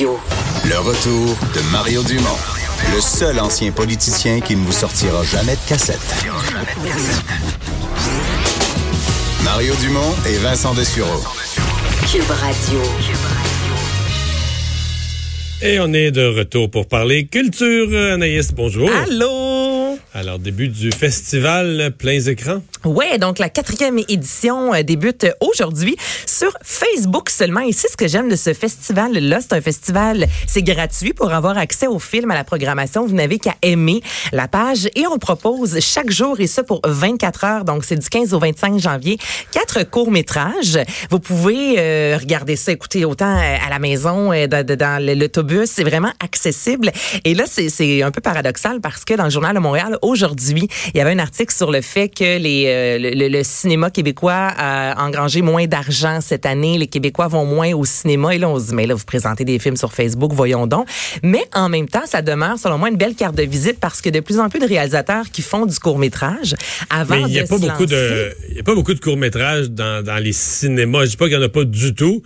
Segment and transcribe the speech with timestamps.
[0.00, 2.36] Le retour de Mario Dumont,
[2.92, 6.00] le seul ancien politicien qui ne vous sortira jamais de cassette.
[9.44, 11.22] Mario Dumont et Vincent Dessureau.
[12.10, 12.80] Cube Radio.
[15.62, 17.96] Et on est de retour pour parler culture.
[18.14, 18.90] Anaïs, bonjour.
[18.90, 19.63] Allô?
[20.16, 22.62] Alors, début du festival Pleins écrans.
[22.84, 27.62] Ouais, donc la quatrième édition euh, débute aujourd'hui sur Facebook seulement.
[27.62, 29.40] Et c'est ce que j'aime de ce festival-là.
[29.40, 33.04] C'est un festival, c'est gratuit pour avoir accès au film, à la programmation.
[33.04, 34.88] Vous n'avez qu'à aimer la page.
[34.94, 38.38] Et on propose chaque jour, et ça pour 24 heures, donc c'est du 15 au
[38.38, 39.18] 25 janvier,
[39.50, 40.78] quatre courts-métrages.
[41.10, 45.68] Vous pouvez euh, regarder ça, écouter autant euh, à la maison, dans, dans l'autobus.
[45.70, 46.92] C'est vraiment accessible.
[47.24, 50.98] Et là, c'est un peu paradoxal parce que dans le Journal de Montréal, aujourd'hui, il
[50.98, 55.42] y avait un article sur le fait que les, euh, le, cinéma québécois a engrangé
[55.42, 56.78] moins d'argent cette année.
[56.78, 58.34] Les Québécois vont moins au cinéma.
[58.34, 60.86] Et là, on se dit, mais là, vous présentez des films sur Facebook, voyons donc.
[61.22, 64.10] Mais en même temps, ça demeure, selon moi, une belle carte de visite parce que
[64.10, 66.54] de plus en plus de réalisateurs qui font du court-métrage
[66.90, 68.94] avant Mais n'y a de pas se beaucoup lancer- de, il y a pas beaucoup
[68.94, 71.04] de courts-métrages dans, dans les cinémas.
[71.04, 72.22] Je dis pas qu'il n'y en a pas du tout,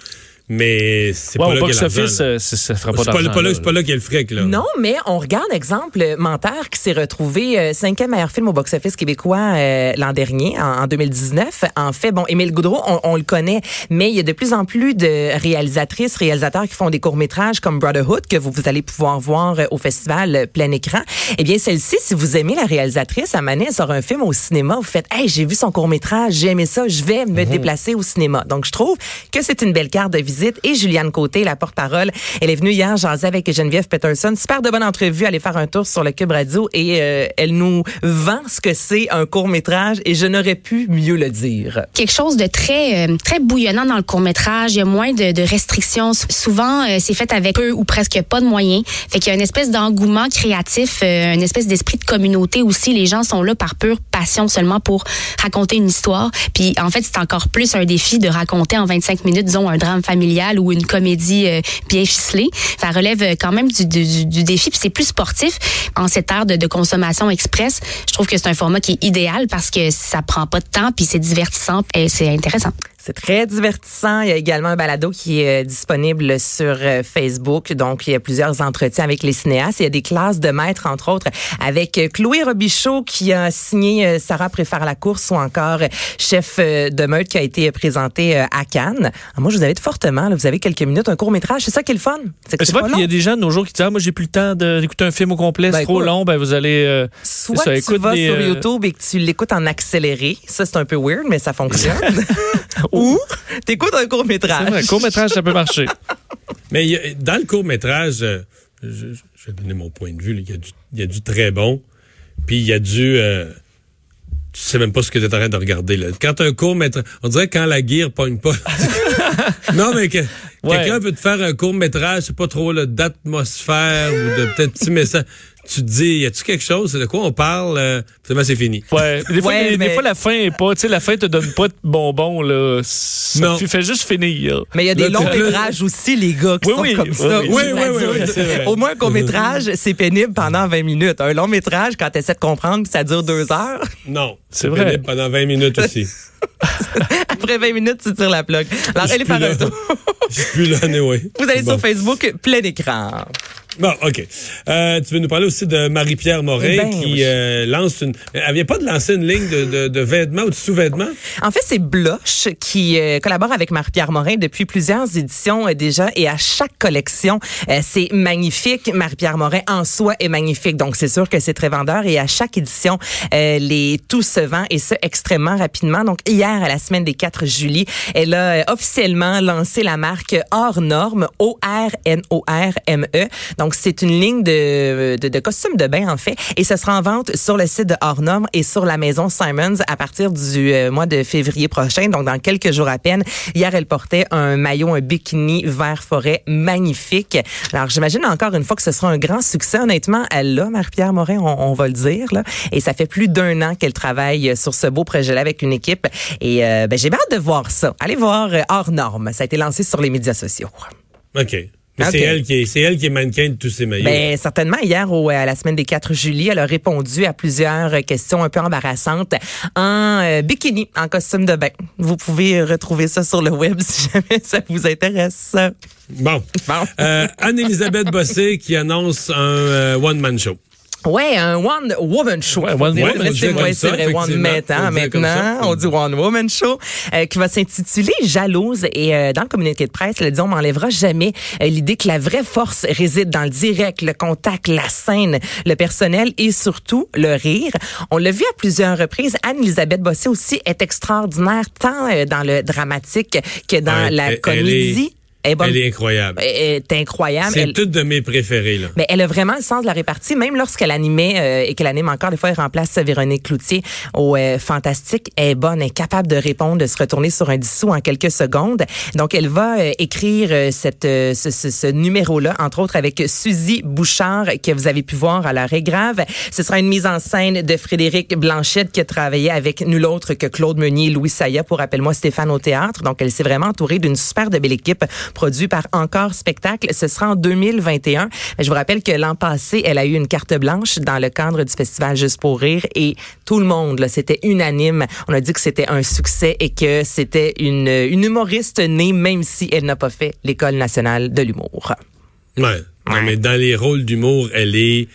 [0.49, 2.31] mais c'est Ouais, pas au là qu'il y a box-office, l'argent, là.
[2.31, 3.35] euh, ça ça fera pas C'est pas, là- d'argent.
[3.35, 3.55] pas là, là.
[3.55, 4.43] c'est pas là qu'il y a le fric, là.
[4.43, 8.97] Non, mais on regarde, exemple, Menteur qui s'est retrouvé euh, cinquième meilleur film au box-office
[8.97, 11.65] québécois euh, l'an dernier, en, en 2019.
[11.77, 13.61] En fait, bon, Émile Goudreau, on, on le connaît,
[13.91, 17.61] mais il y a de plus en plus de réalisatrices, réalisateurs qui font des courts-métrages
[17.61, 21.01] comme Brotherhood, que vous, vous allez pouvoir voir euh, au festival plein écran.
[21.39, 24.77] Eh bien, celle-ci, si vous aimez la réalisatrice, à Manet sort un film au cinéma,
[24.77, 28.03] vous faites, hey, j'ai vu son court-métrage, j'ai aimé ça, je vais me déplacer au
[28.03, 28.45] cinéma.
[28.49, 28.97] Donc, je trouve
[29.33, 30.38] que c'est une belle carte de visite.
[30.63, 32.11] Et Juliane Côté, la porte-parole,
[32.41, 34.35] elle est venue hier jaser avec Geneviève Peterson.
[34.37, 35.27] Super de bonne entrevue.
[35.27, 38.75] Aller faire un tour sur le Cube Radio et euh, elle nous vend ce que
[38.75, 41.83] c'est un court-métrage et je n'aurais pu mieux le dire.
[41.95, 44.75] quelque chose de très euh, très bouillonnant dans le court métrage.
[44.75, 46.13] Il y a moins de, de restrictions.
[46.29, 48.85] Souvent, euh, c'est fait avec peu ou presque pas de moyens.
[48.87, 52.93] Fait qu'il y a une espèce d'engouement créatif, euh, une espèce d'esprit de communauté aussi.
[52.93, 55.05] Les gens sont là par pure passion seulement pour
[55.43, 56.31] raconter une histoire.
[56.55, 59.79] Puis en fait, c'est encore plus un défi de raconter en 25 minutes, disons, un
[59.79, 60.28] drame familial
[60.59, 62.49] ou une comédie euh, bien ficelée.
[62.79, 64.71] Ça relève euh, quand même du, du, défi.
[64.71, 65.59] Puis c'est plus sportif
[65.97, 67.81] en cette ère de, de consommation express.
[68.07, 70.67] Je trouve que c'est un format qui est idéal parce que ça prend pas de
[70.67, 72.71] temps puis c'est divertissant et c'est intéressant.
[73.09, 74.21] C'est très divertissant.
[74.21, 77.73] Il y a également un balado qui est euh, disponible sur euh, Facebook.
[77.73, 79.81] Donc, il y a plusieurs entretiens avec les cinéastes.
[79.81, 83.51] Il y a des classes de maîtres, entre autres, avec euh, Chloé Robichaud qui a
[83.51, 85.79] signé Sarah préfère la course ou encore
[86.19, 89.11] chef de meute qui a été présenté à Cannes.
[89.35, 90.29] Ah, moi, je vous invite fortement.
[90.29, 91.63] là, vous avez quelques minutes, un court métrage.
[91.65, 92.19] C'est ça qui est le fun.
[92.47, 94.01] C'est vrai pas qu'il y a des gens de nos jours qui disent ah, moi
[94.01, 96.53] j'ai plus le temps d'écouter un film au complet, Ben, c'est trop long, ben vous
[96.53, 99.65] allez euh, Soit ça, tu écoute vas des, sur YouTube et que tu l'écoutes en
[99.65, 100.37] accéléré.
[100.47, 101.95] Ça, c'est un peu weird, mais ça fonctionne.
[102.99, 103.19] Ou
[103.65, 104.69] t'écoutes un court métrage.
[104.69, 105.87] vrai, court métrage ça peut marcher.
[106.71, 108.41] Mais a- dans le court-métrage, euh,
[108.83, 111.07] je, je vais donner mon point de vue, il y, a du- il y a
[111.07, 111.83] du très bon,
[112.47, 113.17] puis il y a du...
[113.17, 113.51] euh,
[114.53, 115.97] tu sais même pas ce que tu es en train de regarder.
[115.97, 116.09] Là.
[116.21, 117.05] Quand un court-métrage...
[117.23, 118.53] On dirait quand la guire pogne pas.
[119.75, 120.19] non, mais que,
[120.65, 120.77] Ouais.
[120.79, 125.25] quelqu'un veut te faire un court-métrage, c'est pas trop d'atmosphère ou de peut-être petits messages.
[125.71, 126.93] Tu te dis, y a-tu quelque chose?
[126.93, 127.77] C'est de quoi on parle?
[127.77, 128.83] Euh, finalement, c'est fini.
[128.91, 129.23] Ouais.
[129.29, 131.17] Des fois, Ouais, des, des mais- fois, la fin est pas, tu sais, la fin
[131.19, 132.81] te donne pas de bonbons, là.
[132.83, 134.63] Ça fait- fait juste finir.
[134.75, 136.95] Mais il y a des Là, longs métrages aussi, les gars, qui Oui, sont oui,
[136.95, 137.41] comme oui, ça.
[137.43, 137.49] oui.
[137.51, 138.65] Oui, oui.
[138.67, 141.21] Au moins, un court métrage, c'est pénible pendant 20 minutes.
[141.21, 143.83] Un long métrage, quand tu essaies de comprendre, ça dure deux heures.
[144.07, 144.39] Non.
[144.51, 144.87] C'est vrai.
[144.87, 146.07] pénible pendant 20 minutes aussi.
[147.29, 148.67] Après 20 minutes, tu tires la plug.
[148.95, 149.71] Alors, allez faire un tour.
[150.31, 151.23] Je suis plus là, anyway.
[151.39, 151.73] Vous allez Bon.
[151.73, 153.25] sur Facebook, plein écran.
[153.79, 154.27] Bon, OK.
[154.69, 157.23] Euh, tu veux nous parler aussi de Marie-Pierre Morin Ben, qui oui.
[157.25, 158.13] euh, lance une...
[158.33, 161.09] Elle vient pas de lancer une ligne de, de, de vêtements ou de sous-vêtements?
[161.43, 166.11] En fait, c'est Bloch qui euh, collabore avec Marie-Pierre Morin depuis plusieurs éditions euh, déjà
[166.17, 167.39] et à chaque collection,
[167.69, 168.91] euh, c'est magnifique.
[168.93, 170.77] Marie-Pierre Morin en soi est magnifique.
[170.77, 172.99] Donc, c'est sûr que c'est très vendeur et à chaque édition,
[173.33, 176.05] euh, les tout se vend et ce extrêmement rapidement.
[176.05, 177.85] Donc, hier, à la semaine des 4 juillet,
[178.15, 183.07] elle a officiellement lancé la marque Hors Norme, O-R-N-O-R-M-E.
[183.15, 183.29] E.
[183.59, 186.37] Donc, Donc, c'est une ligne de, de, costumes de bain, en fait.
[186.57, 188.23] Et ce sera en vente sur le site de Hors
[188.55, 192.09] et sur la maison Simons à partir du euh, mois de février prochain.
[192.09, 193.23] Donc, dans quelques jours à peine.
[193.55, 197.37] Hier, elle portait un maillot, un bikini vert forêt magnifique.
[197.75, 199.79] Alors, j'imagine encore une fois que ce sera un grand succès.
[199.79, 202.29] Honnêtement, elle l'a, Marie-Pierre Morin, on, va le dire.
[202.33, 202.45] Là.
[202.73, 206.07] Et ça fait plus d'un an qu'elle travaille sur ce beau projet-là avec une équipe.
[206.41, 207.95] Et euh, ben, j'ai hâte de voir ça.
[208.01, 209.31] Allez voir euh, Hors Normes.
[209.35, 210.71] Ça a été lancé sur les médias sociaux.
[211.39, 211.55] OK.
[212.11, 214.05] C'est elle qui est, c'est elle qui est mannequin de tous ces maillots.
[214.05, 218.05] Ben, certainement, hier, au, à la semaine des 4 juillet, elle a répondu à plusieurs
[218.05, 219.35] questions un peu embarrassantes
[219.77, 221.71] en euh, bikini, en costume de bain.
[221.99, 225.57] Vous pouvez retrouver ça sur le web si jamais ça vous intéresse.
[226.11, 226.43] Bon.
[226.67, 226.85] Bon.
[227.01, 230.57] Euh, Anne-Elisabeth Bossé qui annonce un euh, one-man show.
[231.07, 232.63] Ouais, un one woman show.
[232.63, 234.51] Ouais, one woman, Mais on c'est vrai, c'est one effectivement.
[234.51, 234.91] maintenant.
[234.91, 236.79] Maintenant, on dit one woman show,
[237.15, 238.85] euh, qui va s'intituler Jalouse.
[238.93, 241.97] Et euh, dans le communiqué de presse, elle a dit on m'enlèvera jamais euh, l'idée
[241.97, 246.51] que la vraie force réside dans le direct, le contact, la scène, le personnel et
[246.53, 247.73] surtout le rire.
[248.11, 249.37] On l'a vu à plusieurs reprises.
[249.45, 255.15] Anne-Elisabeth Bossé aussi est extraordinaire tant euh, dans le dramatique que dans Ouais, la comédie.
[255.49, 255.69] Elle est bonne.
[255.71, 256.41] Elle est incroyable.
[256.43, 257.51] Elle est incroyable.
[257.53, 258.89] C'est Elle- toutes de mes préférées, là.
[258.97, 261.87] mais elle a vraiment le sens de la répartie, même lorsqu'elle animait euh, et qu'elle
[261.87, 263.83] anime encore, des fois, elle remplace Véronique Cloutier
[264.15, 265.31] au euh, Fantastique.
[265.37, 268.01] Elle est bonne, elle est capable de répondre, de se retourner sur un dissous en
[268.01, 268.83] quelques secondes.
[269.15, 273.83] Donc, elle va euh, écrire euh, cette, ce, ce- ce numéro-là, entre autres avec Suzy
[273.85, 276.25] Bouchard, que vous avez pu voir à l'arrêt grave.
[276.51, 280.35] Ce sera une mise en scène de Frédéric Blanchette, qui a travaillé avec nul autre
[280.35, 283.03] que Claude Meunier, Louis Saya, pour Rappelle-moi Stéphane au théâtre.
[283.03, 285.05] Donc, elle s'est vraiment entourée d'une super de belle équipe
[285.39, 286.89] produite par Encore Spectacle.
[286.93, 288.29] Ce sera en 2021.
[288.59, 291.31] Mais Je vous rappelle que l'an passé, elle a eu une carte blanche dans le
[291.31, 293.15] cadre du festival Juste pour rire et
[293.45, 295.07] tout le monde, c'était unanime.
[295.29, 299.45] On a dit que c'était un succès et que c'était une, une humoriste née, même
[299.45, 301.93] si elle n'a pas fait l'École nationale de l'humour.
[302.57, 302.83] Ouais.
[303.09, 305.07] Non, mais dans les rôles d'humour, elle est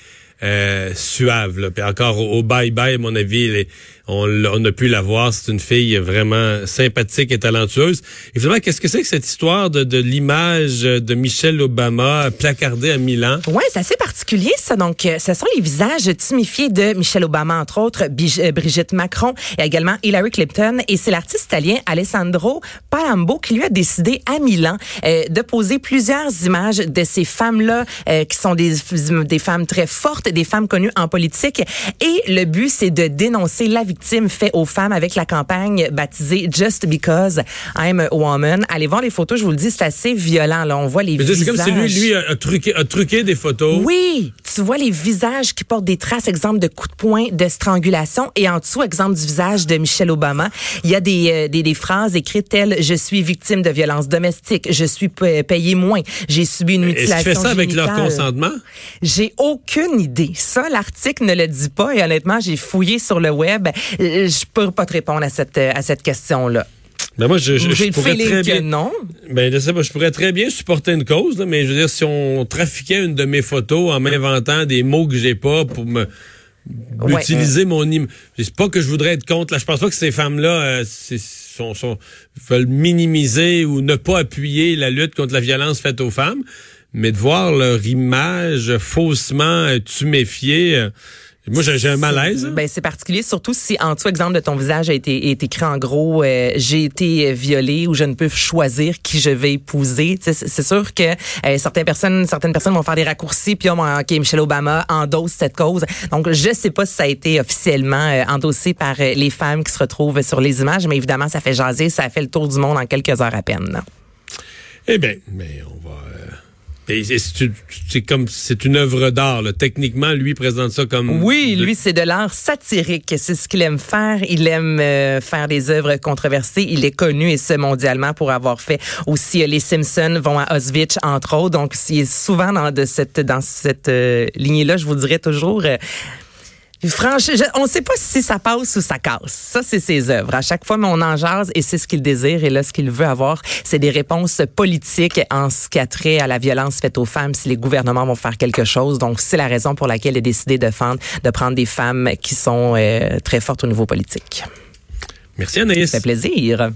[0.41, 1.59] euh, suave.
[1.59, 1.69] Là.
[1.71, 3.69] Puis encore au au bye-bye, à mon avis, elle est-
[4.07, 5.33] on, on a pu la voir.
[5.33, 8.01] C'est une fille vraiment sympathique et talentueuse.
[8.35, 12.91] Et finalement, qu'est-ce que c'est que cette histoire de, de l'image de Michelle Obama placardée
[12.91, 13.39] à Milan?
[13.47, 14.75] Ouais, c'est assez particulier ça.
[14.75, 19.33] Donc, euh, ce sont les visages tumifiés de Michelle Obama, entre autres, euh, Brigitte Macron
[19.57, 20.79] et également Hillary Clinton.
[20.87, 25.79] Et c'est l'artiste italien Alessandro Palambo qui lui a décidé à Milan euh, de poser
[25.79, 28.75] plusieurs images de ces femmes-là euh, qui sont des,
[29.25, 31.61] des femmes très fortes, des femmes connues en politique.
[32.01, 36.49] Et le but, c'est de dénoncer la victime faite aux femmes avec la campagne baptisée
[36.51, 37.41] Just Because
[37.77, 38.65] I'm a Woman.
[38.69, 40.63] Allez voir les photos, je vous le dis, c'est assez violent.
[40.65, 41.55] Là, on voit les Mais C'est visages.
[41.55, 43.79] comme si lui, lui a truqué, a truqué des photos.
[43.83, 47.47] Oui, tu vois les visages qui portent des traces, exemple de coups de poing, de
[47.47, 50.49] strangulation, et en dessous, exemple du visage de Michelle Obama,
[50.83, 54.07] il y a des, euh, des, des phrases écrites telles «Je suis victime de violences
[54.07, 57.73] domestiques, je suis pa- payé moins, j'ai subi une Est-ce qu'il mutilation fait ça avec
[57.73, 58.51] leur consentement?
[59.01, 60.31] J'ai aucune idée.
[60.35, 63.67] Ça, l'article ne le dit pas, et honnêtement, j'ai fouillé sur le web.
[63.99, 66.65] Euh, Je peux pas te répondre à cette, à cette question-là.
[67.17, 68.61] Ben moi, je, je, pourrais très bien.
[68.61, 68.91] non.
[69.29, 71.77] Ben, je sais pas, je pourrais très bien supporter une cause, là, mais je veux
[71.77, 75.65] dire, si on trafiquait une de mes photos en m'inventant des mots que j'ai pas
[75.65, 76.07] pour me
[77.01, 77.21] Ouais.
[77.21, 78.07] utiliser mon im...
[78.39, 79.51] C'est pas que je voudrais être contre.
[79.53, 81.97] Là, je pense pas que ces femmes-là euh, sont, sont,
[82.47, 86.41] veulent minimiser ou ne pas appuyer la lutte contre la violence faite aux femmes,
[86.93, 90.77] mais de voir leur image faussement euh, tuméfiée.
[90.77, 90.89] euh,
[91.51, 92.45] moi, j'ai un malaise.
[92.45, 92.51] hein.
[92.55, 95.65] Ben, c'est particulier, surtout si en dessous, exemple de ton visage a été est écrit
[95.65, 99.53] en gros euh, j'ai été euh, violée ou je ne peux choisir qui je vais
[99.53, 100.17] épouser.
[100.21, 104.11] C'est sûr que euh, certaines personnes certaines personnes vont faire des raccourcis puis oh, ok
[104.11, 105.83] Michelle Obama endosse cette cause.
[106.11, 109.65] Donc je sais pas si ça a été officiellement euh, endossé par euh, les femmes
[109.65, 112.29] qui se retrouvent sur les images, mais évidemment ça fait jaser, ça a fait le
[112.29, 113.81] tour du monde en quelques heures à peine.
[114.87, 115.95] Eh bien, mais on va.
[117.03, 119.41] C'est- comme c'est une œuvre d'art.
[119.57, 121.23] Techniquement, lui présente ça comme.
[121.23, 123.13] Oui, de- lui, c'est de l'art satirique.
[123.17, 124.19] C'est ce qu'il aime faire.
[124.29, 126.65] Il aime euh, faire des œuvres controversées.
[126.69, 130.55] Il est connu, et ce, mondialement, pour avoir fait aussi euh, Les Simpsons vont à
[130.57, 131.57] Auschwitz, entre autres.
[131.57, 135.63] Donc, il est souvent dans, de cette, dans cette euh, lignée-là, je vous dirais toujours...
[136.87, 139.19] Franchement, on ne sait pas si ça passe ou ça casse.
[139.27, 140.33] Ça, c'est ses œuvres.
[140.35, 142.43] À chaque fois, mais on en jase et c'est ce qu'il désire.
[142.43, 146.19] Et là, ce qu'il veut avoir, c'est des réponses politiques en ce qui a trait
[146.19, 148.99] à la violence faite aux femmes si les gouvernements vont faire quelque chose.
[148.99, 152.09] Donc, c'est la raison pour laquelle il a décidé de, fendre- de prendre des femmes
[152.21, 154.43] qui sont euh, très fortes au niveau politique.
[155.37, 155.89] Merci Anaïs.
[155.91, 156.69] Ça fait plaisir.